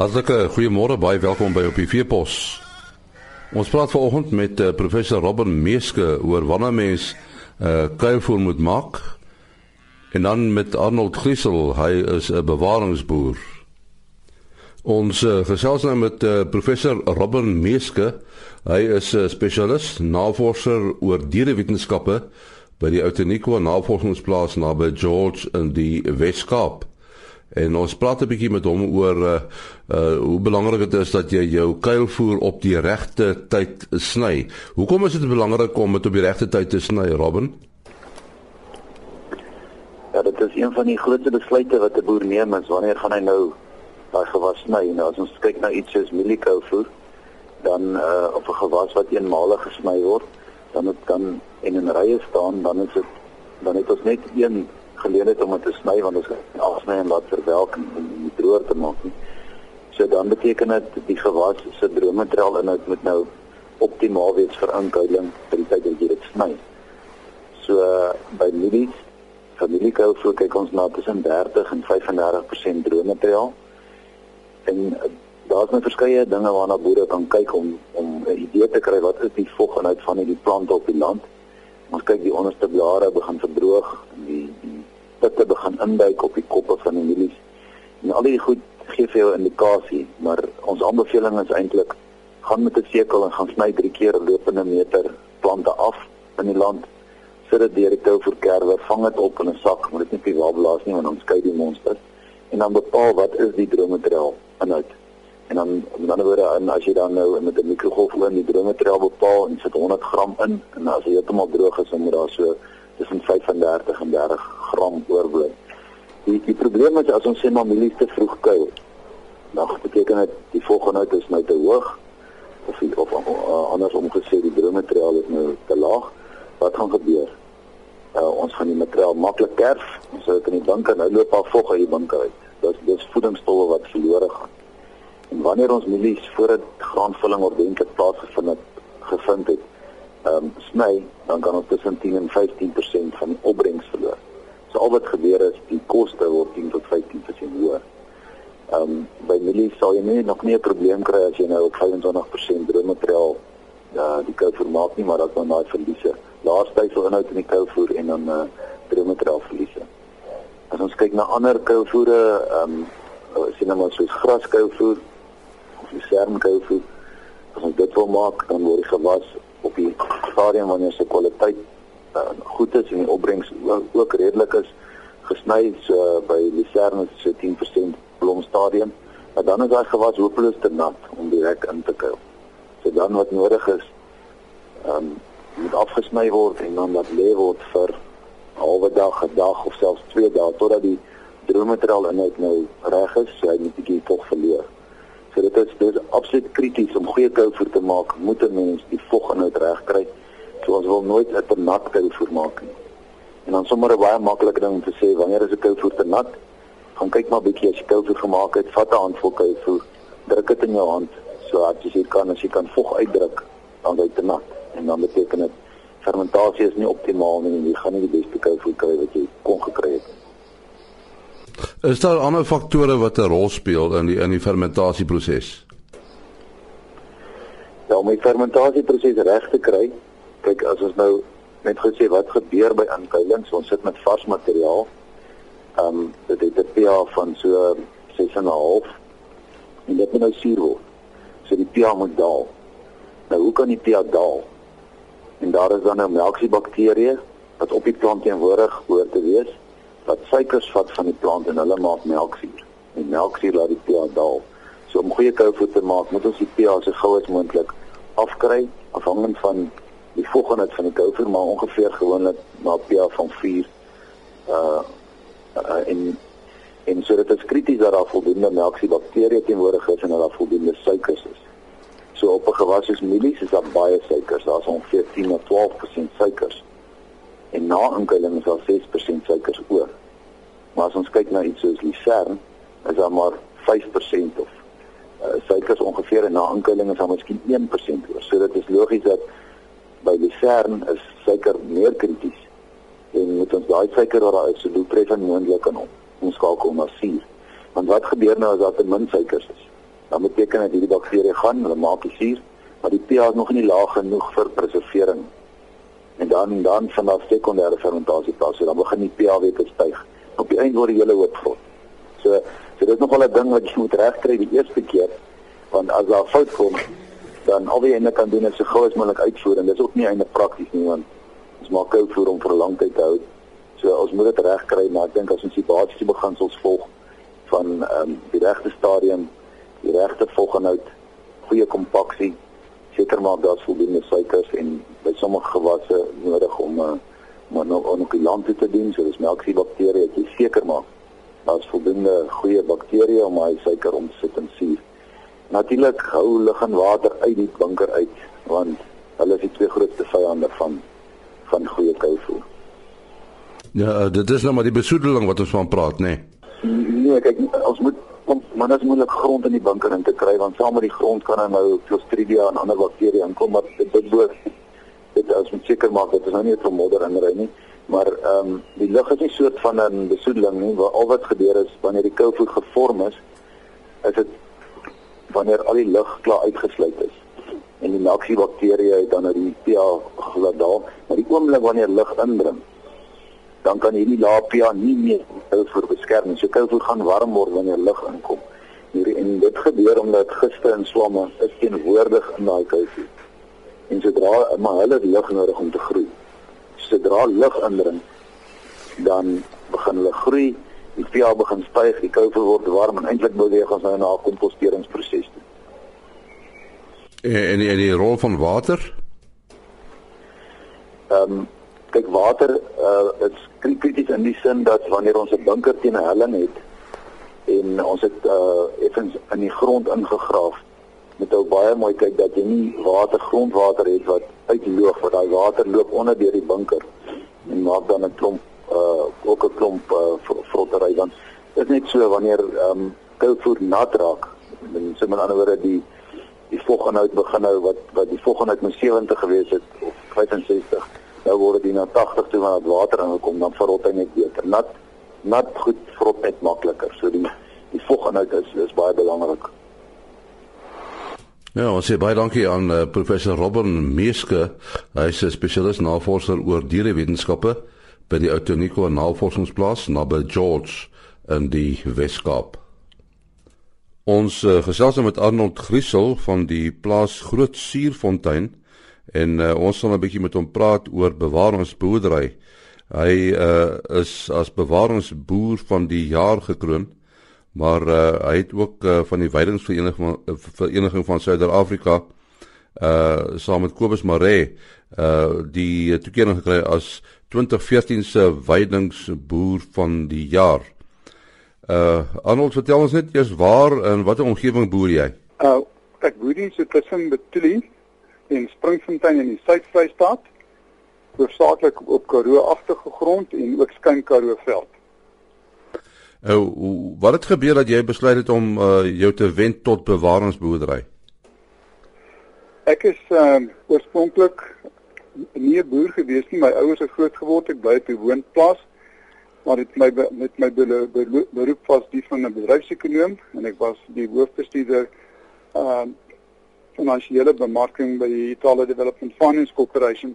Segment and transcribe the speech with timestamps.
[0.00, 2.34] Hartlike goeiemôre, baie welkom by op die Veepos.
[3.52, 7.10] Ons praat vanoggend met uh, professor Robin Meeske oor wanneer mens
[7.60, 8.96] 'n uh, kuilvoer moet maak.
[10.16, 13.36] En dan met Arnold Griesel, hy is 'n bewaringsboer.
[14.82, 18.14] Ons uh, gesels nou met uh, professor Robin Meeske.
[18.64, 22.22] Hy is 'n uh, spesialis, navorser oor dierewetenskappe
[22.78, 26.89] by die Outeniqua Navorsingsplaas naby George in die Weskaap.
[27.50, 29.40] En ons praat 'n bietjie met hom oor uh,
[29.90, 34.46] uh hoe belangrik dit is dat jy jou kuilvoer op die regte tyd sny.
[34.74, 37.50] Hoekom is dit belangrik om dit op die regte tyd te sny, Robin?
[40.12, 43.12] Ja, dit is een van die grootste besluite wat 'n boer neem, is wanneer gaan
[43.12, 43.52] hy nou
[44.12, 44.84] daai gewas sny?
[44.94, 46.86] Nou as ons kyk na iets soos mieliekuilvoer,
[47.62, 50.26] dan uh op 'n gewas wat eenmalig gesny word,
[50.72, 53.04] dan dit kan in 'n rye staan, dan is dit
[53.58, 54.68] dan het ons net een
[55.02, 59.04] geleentheid om dit te sny want kan afsny en laat verwelk en droër te maak
[59.04, 59.12] nie.
[59.96, 63.20] So dan beteken dit die gewas se droommateriaal inhoud moet nou
[63.84, 66.50] optimaal wees vir inkuiling die tyd wat jy dit sny.
[67.64, 67.80] So
[68.40, 68.94] by mielies
[69.60, 73.52] familiekou voer kyk ons na tussen 30 en 35% droommateriaal.
[74.72, 75.10] En uh,
[75.52, 79.20] daar's nou verskeie dinge waarna boere kan kyk om om 'n idee te kry wat
[79.24, 81.22] is die voginhoud van hierdie plante op die land.
[81.90, 84.79] Ons kyk die onderste blare begin verdroog en die die
[85.20, 87.36] pitte begin induik op die koppe van die mielies.
[88.02, 88.62] En al die goed
[88.94, 91.94] gee vir jou 'n indikasie, maar ons aanbeveling is eintlik
[92.40, 95.04] gaan met 'n sekel en gaan sny 3 keer lopende meter
[95.40, 95.96] plante af
[96.38, 96.84] in die land.
[97.50, 100.10] Sit dit deur die tou vir kerwe, vang dit op in 'n sak, moet dit
[100.10, 101.98] nie die blaas nie want dan skei die monsters.
[102.48, 104.90] En dan bepaal wat is die droommateriaal inhoud.
[105.46, 108.98] En dan met ander woorde, en as jy dan nou met 'n mikrogolfoon die droommateriaal
[108.98, 112.30] bepaal en sit 100 gram in en as hy heeltemal droog is, dan moet daar
[112.30, 112.56] so
[113.00, 115.48] tussen 35 en 30 gram oorbly.
[116.28, 118.68] Die die probleem is as ons sê maar mielies te vroeg kuil,
[119.56, 121.88] dan beteken dit die volgenhoud is nou te hoog
[122.68, 126.10] of die, of uh, andersom gesê die droommateriaal is nou te laag.
[126.60, 127.30] Wat gaan gebeur?
[128.14, 129.86] Uh, ons gaan die materiaal maklik kerf.
[130.12, 132.46] Ons sou dit in die banke nou loop af vog uit die banke uit.
[132.60, 134.56] Dit dis voedingsstowwe wat verlore gaan.
[135.30, 138.64] En wanneer ons mielies voordat graanvulling ordentlik plaasgevind het,
[139.12, 139.66] gevind het,
[140.22, 144.18] ehm um, sny, dan kan ons tussen 10 en 15% van die opbrengs verloor.
[144.72, 147.80] So al wat gebeur is die koste word 10 tot 15% hoër.
[148.70, 151.74] Ehm um, by mielies sal jy nie nog 'n probleem kry as jy nou op
[151.74, 153.36] 25% droommateriaal
[153.92, 156.14] ja uh, die kou vermaak nie, maar dat dan daai verliese.
[156.42, 158.42] Laaste sou inhoud in die kou voer en dan uh,
[158.88, 159.82] droommateriaal verliese.
[160.70, 162.22] As ons kyk na ander kouvoere,
[162.60, 162.84] ehm
[163.34, 164.98] um, sien nou maar soos graskouvoer
[165.82, 166.82] of lucernekouvoer,
[167.56, 169.26] as ons dit wil maak, dan word die gewas
[169.60, 169.94] op die
[170.32, 171.56] stadium wanneer se kwaliteit
[172.16, 174.74] uh, goed is en die opbrengs ook, ook redelik is
[175.30, 178.92] gesny so uh, by Lucerne se 10% blomstadium
[179.34, 182.18] maar dan is daai gewas hopeloos te nat om direk in te kuil.
[182.82, 183.84] So dan wat nodig is
[184.86, 185.16] um,
[185.54, 189.74] moet afgesny word en dan laat lê word vir 'n halwe dag, 'n dag of
[189.74, 190.98] selfs 2 dae totdat die
[191.46, 194.64] droommateriaal inhoud nou reg is, so hy moet bietjie tog verloor.
[195.34, 199.00] So dit is dis absoluut krities om goeie kouvoer te maak, moet 'n mens die
[199.08, 200.06] voginhoud reg kry.
[200.64, 202.74] So ons wil nooit 'n te nat kouvoer maak nie.
[203.44, 206.04] En dan sommer 'n baie maklike ding om te sê, wanneer is 'n kouvoer te
[206.04, 206.26] nat?
[206.94, 209.82] Gaan kyk maar bietjie as jy kouvoer gemaak het, vat 'n handvol kouvoer,
[210.26, 211.10] druk dit in jou hand
[211.50, 213.42] so as jy kan, as jy kan vog uitdruk,
[213.82, 214.42] dan is dit te nat.
[214.74, 215.50] En dan beteken dit
[216.00, 219.26] fermentasie is nie optimaal nie en jy gaan nie die beste kouvoer kry wat jy
[219.42, 220.29] kon gekry het nie.
[221.82, 225.66] Is daar ander faktore wat 'n rol speel in die in die fermentasieproses?
[227.88, 229.90] Ja, om die fermentasieproses reg te kry,
[230.40, 231.22] kyk as ons nou
[231.62, 234.86] net gesê wat gebeur by aankuiling, ons sit met vars materiaal.
[235.76, 237.76] Ehm um, dit het 'n pH van so
[238.16, 238.86] 6.5
[239.86, 240.84] en dit moet nou suur word.
[241.42, 242.46] So die pH moet daal.
[243.28, 244.44] Nou hoe kan die pH daal?
[245.38, 247.18] En daar is dan nou melksiebakterieë
[247.56, 249.59] wat op die plant teenwoordig hoort te wees
[250.04, 252.64] wat suikers vat van die plant en hulle maak melksuur.
[252.94, 254.40] En melksuur laat die pH daal.
[254.90, 257.74] So om goeie kouvoet te maak, moet ons die pH so gou as moontlik
[258.20, 258.64] afkry
[258.98, 259.68] afhangend van
[260.16, 263.68] die volgenheid van die kouvoer, maar ongeveer gewoonlik na pH van 4
[264.48, 264.80] uh,
[265.60, 266.18] uh en
[266.84, 270.74] en so dit is krities dat daar voldoende melksiebakterieë teenwoordig is en dat daar voldoende
[270.82, 271.40] suikers is.
[272.12, 276.16] So op 'n gewas soos mielies is daar baie suikers, daar's ongeveer 10 tot 12%
[276.18, 276.64] suikers
[277.50, 279.88] en na inkuiling is daar 6% suikers oor.
[280.74, 282.36] Maar as ons kyk na iets soos lucerne,
[282.88, 283.32] is daar maar
[283.68, 284.48] 5% of
[285.22, 288.22] uh, suikers ongeveer en na inkuiling is daar miskien 1% oor.
[288.22, 289.24] So dit is logies dat
[290.06, 292.46] by lucerne is suiker meer krities
[293.12, 295.82] en moet ons daai suiker wat daar is so doeltreffend moontlik kan
[296.18, 297.26] omskakel na suur.
[297.72, 299.68] Want wat gebeur nou as daar te min suikers is?
[300.10, 302.38] dan beteken dit hierdie bakterie gaan, hulle maak die suur,
[302.82, 305.20] maar die pH is nog nie laag genoeg vir preservering.
[306.20, 310.06] En dan dan vanaf sekondêre fermentasie so dan begin die pH weer te styg.
[310.36, 311.60] Op die einde word die hele hoop vrot.
[312.22, 312.40] So
[312.78, 315.10] so dit is nog wel 'n ding wat jy moet regkry die eerste keer
[315.70, 316.74] want as daar fout kom
[317.44, 319.80] dan al jy net kan doen is so gou as moontlik uitvoer en dit is
[319.80, 321.04] ook nie eintlik prakties nie want
[321.60, 323.18] ons maak koue voer om vir 'n lang tyd te hou.
[323.80, 326.86] So ons moet dit regkry, maar ek dink as ons die basiese beginsels volg
[327.52, 329.28] van ehm um, die regte stadium,
[329.80, 330.86] die regte voginhoud,
[331.48, 332.34] goeie kompaksie,
[332.96, 336.92] seker maak daar's voldoende suikers en by sommige gewasse nodig om uh,
[337.50, 340.86] om nou ook die land te dien, so dis melksie bakterieë, jy seker maak
[341.44, 344.78] daar's voldoende goeie bakterieë om hy suiker om te sit in suur.
[345.50, 348.78] Natuurlik hou lug en water uit die bunker uit want
[349.20, 350.78] hulle is die twee grootste vyande van
[351.50, 352.44] van goeie kuivoer.
[353.72, 356.14] Ja, eh, dit is nou maar die besoedeling wat ons van praat, nê.
[356.62, 356.70] Nee.
[357.06, 357.98] nee, kyk, ons moet
[358.38, 361.22] dit is moeilik grond in die bunker in te kry want saam met die grond
[361.24, 364.32] kan dan nou Clostridia en ander bakterieë aankom maar dit boot
[365.14, 367.48] dit as moet seker maak dat dit nou nie van modder inry nie.
[367.90, 371.24] Maar ehm um, die lug is nie soort van 'n besoedeling nie waar al wat
[371.24, 373.16] gebeur is wanneer die kuivoer gevorm is
[374.08, 374.30] is dit
[375.36, 377.16] wanneer al die lug klaar uitgesluit is.
[377.80, 379.82] En die melksiebakterieë het dan nou die pH
[380.32, 382.62] gelaat daal maar die oomblik wanneer lug indring
[383.62, 387.82] dan kan hierdie lae pH nie meer kuivoer beskerm so kuivoer gaan warm word wanneer
[387.88, 388.40] lug inkom
[388.92, 393.10] hierdie en dit gebeur omdat giste en swamme is teenwoordig in daai kuivoer
[393.90, 396.08] en sodra maar hulle het lug nodig om te groei
[396.88, 398.00] sodra lug indring
[399.10, 399.38] dan
[399.70, 400.50] begin hulle groei
[400.96, 404.24] die pH begin styg, die koue word warm en eintlik beweeg ons nou na 'n
[404.24, 405.44] komposteringsproses toe.
[407.22, 408.80] En en die, die rol van water?
[411.10, 411.48] Ehm um,
[411.90, 413.30] kyk water uh
[413.62, 416.56] is krities in die sin dat wanneer ons 'n bunker teen 'n helling het
[417.44, 420.56] en ons het uh effens in die grond ingegraaf
[421.16, 425.28] met ou baie mooi kyk dat jy nie water grondwater het wat uitloop want daai
[425.28, 426.82] water loop onder deur die bunker
[427.50, 428.40] en maak dan 'n klomp
[428.72, 431.10] uh ook 'n klomp uh vrottery dan
[431.54, 434.28] is net so wanneer ehm um, koolvoer nat raak
[434.74, 435.82] en so met ander woorde die
[436.48, 441.36] die voginhoud begin nou wat wat die voginhoud met 70 gewees het of 65 nou
[441.38, 444.74] word dit na 80 toe wanneer dit water inkom dan verrot hy net beter nat
[445.22, 447.24] nat goed vrot net makliker so die
[447.70, 449.50] die voginhoud is is baie belangrik
[451.50, 454.52] Ja, ons sê baie dankie aan uh, professor Robben Meeske.
[454.94, 457.56] Hy is 'n spesialis navorser oor dierewetenskappe
[458.06, 460.86] by die Outonico Navorsingsplaas naby George
[461.28, 462.54] in die Weskaap.
[464.06, 468.54] Ons uh, gesels nou met Arnold Griesel van die plaas Groot Suurfontein
[469.12, 472.36] en uh, ons gaan 'n bietjie met hom praat oor bewaringsboerdery.
[472.90, 476.88] Hy uh, is as bewaringsboer van die jaar gekroon,
[477.52, 480.18] maar uh, hy het ook uh, van die weidingsvereniging
[480.56, 482.02] vereniging van Suider-Afrika
[482.78, 484.56] uh saam met Kobus Maree
[484.98, 490.62] uh die toekenning gekry as 2014 se weidingsboer van die jaar.
[491.68, 495.08] Uh Arnold, vertel ons net eers waar en watter omgewing boer jy?
[495.42, 495.60] Uh
[496.00, 497.60] ek boer hier so tussen Betulie
[498.30, 500.20] en Springfontein in die Suid-Vrystaat.
[501.16, 504.68] Hoofsaaklik op Karoo-agtige grond en ook skyn Karoo veld.
[506.20, 506.36] Uh
[507.00, 510.84] wat het gebeur dat jy besluit het om uh jou te wend tot bewaringsboerdery?
[512.68, 514.44] Ek is uh oorspronklik
[515.32, 516.40] nie 'n boer gewees nie.
[516.40, 518.60] My ouers het groot geword ek bly op 'n woonplaas.
[519.44, 520.50] Maar dit my met my
[521.32, 524.88] beroep was die van 'n bedryfsekonoom en ek was die hoofbestuurder
[525.54, 525.86] uh
[526.80, 530.14] finansiële bemarking by die Italy Development Finance Corporation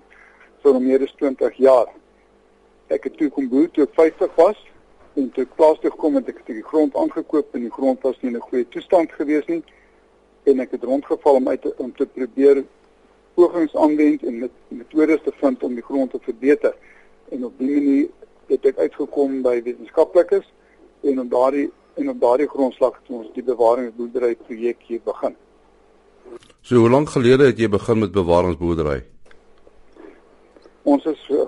[0.64, 1.92] vir meer as 20 jaar.
[2.94, 4.62] Ek het toe kom boer toe ek 50 was
[5.20, 8.02] en toe ek plaas toe gekom het ek 'n stukkie grond aangekoop en die grond
[8.02, 9.64] was nie in 'n goeie toestand gewees nie
[10.46, 12.64] en ek het rondgeval om uit om te probeer
[13.36, 16.76] pogings aanwend en met metodes te vind om die grond te verbeter.
[17.30, 18.10] En op die manier
[18.48, 20.46] het ek uitgekom by wetenskaplikes
[21.04, 25.36] en op daardie en op daardie grondslag het ons die bewaringsboerdery projek hier begin.
[26.66, 29.04] So hoe lank gelede het jy begin met bewaringsboerdery?
[30.82, 31.44] Ons is uh,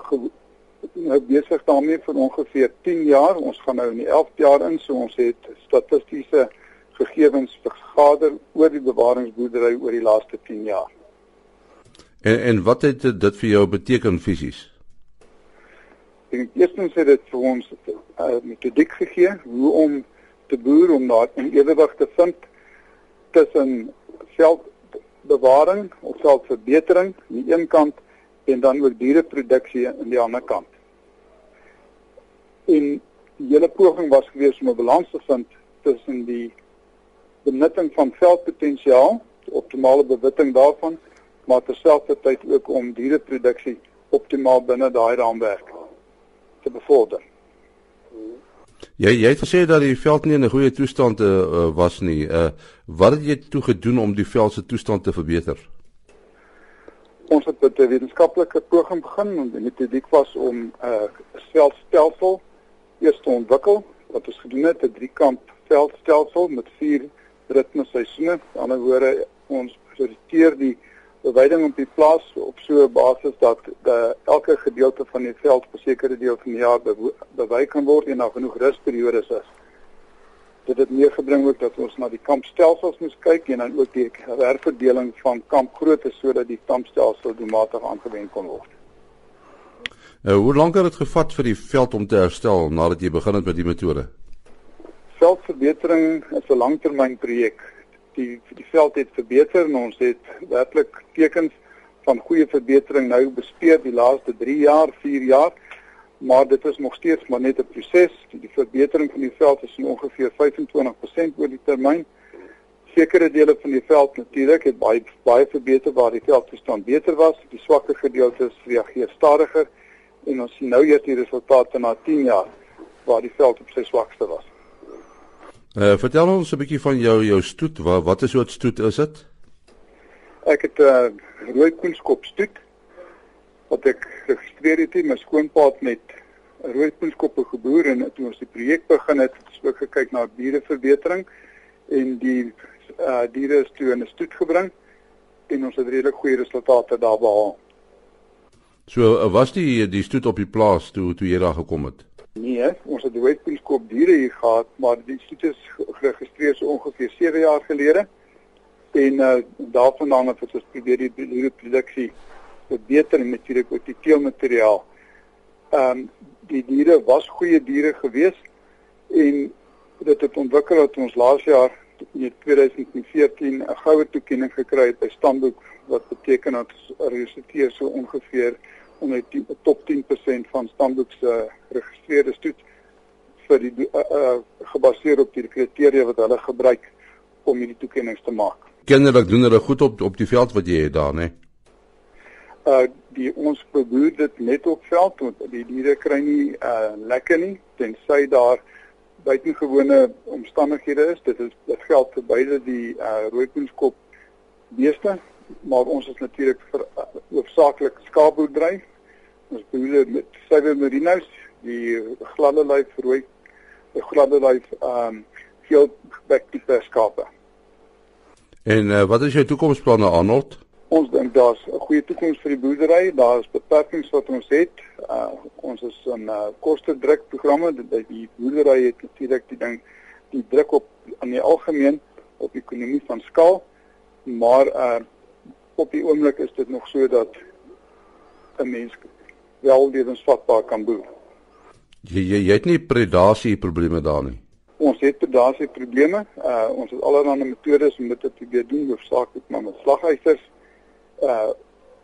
[0.94, 3.34] nou besig daarmee vir ongeveer 10 jaar.
[3.34, 6.46] Ons gaan nou in die 11de jaar in, so ons het statistiese
[7.00, 10.86] gegevens vergader oor die bewaringsboerdery oor die laaste 10 jaar.
[12.22, 14.64] En en wat het dit vir jou beteken fisies?
[16.30, 20.02] Ek eerstens het dit vir ons 'n uh, metodiek gegee hoe om
[20.46, 22.36] te boer om daar 'n ewewig te vind
[23.34, 23.90] tussen
[25.28, 27.94] veldbewaring of veldverbetering aan die een kant
[28.44, 30.66] en dan ook diereproduksie aan die ander kant.
[32.64, 33.00] En
[33.36, 35.46] die hele poging was gewees om 'n balans te vind
[35.82, 36.52] tussen die
[37.42, 40.98] benutting van veldpotensiaal, optimale bewitting daarvan,
[41.44, 45.72] maar terselfdertyd ook om diereproduksie optimaal binne daai raamwerk
[46.62, 47.22] te bevorder.
[48.96, 52.26] Jy jy het gesê dat die veld nie in 'n goeie toestand uh, was nie.
[52.26, 52.50] Uh
[52.86, 55.58] wat het jy toe gedoen om die veld se toestand te verbeter?
[57.28, 61.08] Ons het met 'n wetenskaplike poging begin en die metodiek was om 'n uh,
[61.52, 62.40] veldstelsel
[63.00, 67.02] eers te ontwikkel wat ons gedoen het 'n driekant veldstelsel met vier
[67.46, 68.30] ritme seisoene.
[68.30, 70.78] Aan die ander woorde ons sorteer die
[71.22, 75.66] bewyding op die plaas op so 'n basis dat de, elke gedeelte van die veld
[75.66, 76.80] op 'n sekere deel van die jaar
[77.34, 79.48] bewy kan word en daar genoeg rusperiodes is.
[80.64, 83.92] Dit het meer gebring ook dat ons na die kampstelsels moes kyk en dan ook
[83.92, 88.70] die herverdeling van kampgrootte sodat die kampstelsel doelmatig aangewend kon word.
[90.22, 93.34] Nou, hoe lank het dit gevat vir die veld om te herstel nadat jy begin
[93.34, 94.08] het met die metode?
[95.18, 97.77] Veldverbetering is 'n langtermynprojek
[98.18, 101.54] die die veld het verbeter en ons het werklik tekens
[102.08, 105.52] van goeie verbetering nou bespeer die laaste 3 jaar, 4 jaar.
[106.18, 108.14] Maar dit is nog steeds maar net 'n proses.
[108.30, 112.04] Die, verbetering van die veld is ongeveer 25% oor die termyn.
[112.94, 117.36] Sekere dele van die veld natuurlik het baie baie verbeter waar die veldtoestand beter was.
[117.48, 119.68] Die swakker gedeeltes reageer stadiger
[120.26, 122.48] en ons sien nou eers die resultate na 10 jaar
[123.04, 124.57] waar die veld op sy swakste was.
[125.76, 127.78] Uh, vertel ons 'n bietjie van jou jou stoet.
[127.78, 129.26] Wat wat is soort stoet is dit?
[130.46, 131.12] Ek het 'n uh, eh,
[131.54, 132.56] rooi koenskop stoet
[133.68, 136.00] wat ek geregistreer het in my skoonpaad met
[136.62, 140.26] rooi koenskoppe geboer en toe ons die projek begin het, het ons ook gekyk na
[140.36, 141.26] diereverbetering
[141.88, 142.52] en die
[142.98, 144.70] uh, diere is toe in 'n stoet gebring
[145.46, 147.58] en ons het redelik goeie resultate daar behaal.
[148.86, 152.07] So was die die stoet op die plaas toe toe jy daar gekom het?
[152.38, 157.40] Nee, ons het Westpoolskop diere hier gehad, maar die stoet is geregistreer so ongeveer 7
[157.40, 158.06] jaar gelede.
[158.90, 162.12] En uh daarvandaan het ons probeer die diereproduksie
[162.68, 164.84] verbeter met natuurlik ook die teelmateriaal.
[165.70, 166.04] Ehm um,
[166.52, 168.38] die diere was goeie diere gewees
[169.10, 169.52] en
[169.98, 171.74] dit het ontwikkel dat ons laas jaar
[172.12, 177.86] in 2014 'n goue toekenning gekry het by Stamboek wat beteken dat ons resulteer so
[177.86, 178.56] ongeveer
[178.98, 182.64] onder die top 10% van Stamboek se geregistreerde stoet
[183.48, 184.38] vir die uh, uh,
[184.72, 186.88] gebaseer op die kriteria wat hulle gebruik
[187.48, 188.68] om hierdie toekenninge te maak.
[188.88, 191.30] Kinderlik doen hulle goed op op die veld wat jy het daar, né?
[192.68, 192.86] Uh
[193.18, 197.56] die ons probeer dit net op veld want die diere kry nie uh lekker nie
[197.80, 198.60] tensy daar
[199.26, 201.24] buitengewone omstandighede is.
[201.24, 203.96] Dit is dit geld vir beide die uh rooikoenskop
[204.76, 205.18] beeste
[205.60, 206.84] maar ons is natuurlik vir
[207.30, 208.82] hoofsaaklik skaapboerdery.
[209.48, 211.26] Ons boere met suiwer merinos,
[211.64, 211.98] die
[212.34, 213.22] gladde lyf rooi,
[213.96, 215.24] die gladde lyf ehm um,
[215.68, 215.90] veel
[216.26, 217.26] bek tipe skape.
[218.64, 220.56] En uh, wat is jou toekomsplanne Arnold?
[220.88, 223.12] Ons dink daar's 'n goeie toekoms vir die boerdery.
[223.14, 224.72] Daar's beperkings wat ons het.
[225.10, 227.74] Uh, ons is 'n uh, koste druk programme.
[227.74, 229.80] Die, die boerdery het natuurlik die ding
[230.30, 230.86] die druk op
[231.18, 232.00] aan die algemeen
[232.36, 233.62] op die ekonomie van skaal.
[234.24, 235.00] Maar uh
[235.78, 237.36] op die oomblik is dit nog so dat
[238.58, 238.92] 'n mens
[239.60, 241.06] wel lewensvatbaar kan boer.
[242.00, 244.38] Jy jy, jy het nie predasie probleme daar nie.
[244.76, 246.26] Ons het predasie probleme.
[246.36, 250.50] Uh ons het allerlei metodes om dit te probeer doen, hoofsaaklik maar met slaghuisers.
[251.22, 251.50] Uh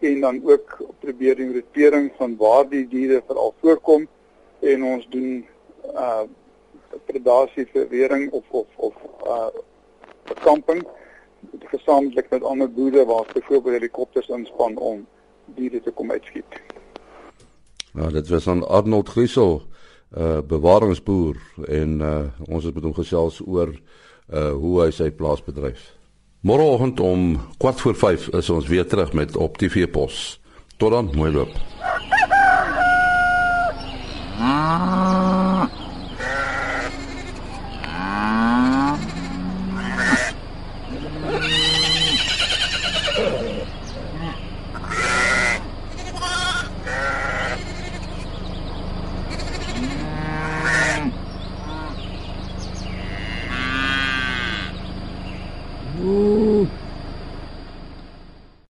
[0.00, 4.09] en dan ook probeer die rotering van waar die diere veral voorkom
[4.61, 5.47] en ons doen
[5.95, 6.23] uh
[7.07, 8.95] predasie verwering of of of
[9.26, 9.49] uh
[10.43, 10.85] camping
[11.64, 15.06] gesamentlik met ander boere waar byvoorbeeld helikopters inspan om
[15.54, 16.60] diere te kom uitskiet.
[17.92, 19.62] Nou dit was aan Arnold Griesel,
[20.18, 21.36] uh, bewaringsboer
[21.66, 25.92] en uh, ons het met hom gesels oor uh, hoe hy sy plaas bedryf.
[26.44, 30.40] Môreoggend om 4 voor 5 is ons weer terug met op TV Pos.
[30.76, 31.54] Tot dan, mooi loop.
[34.38, 35.34] Ah.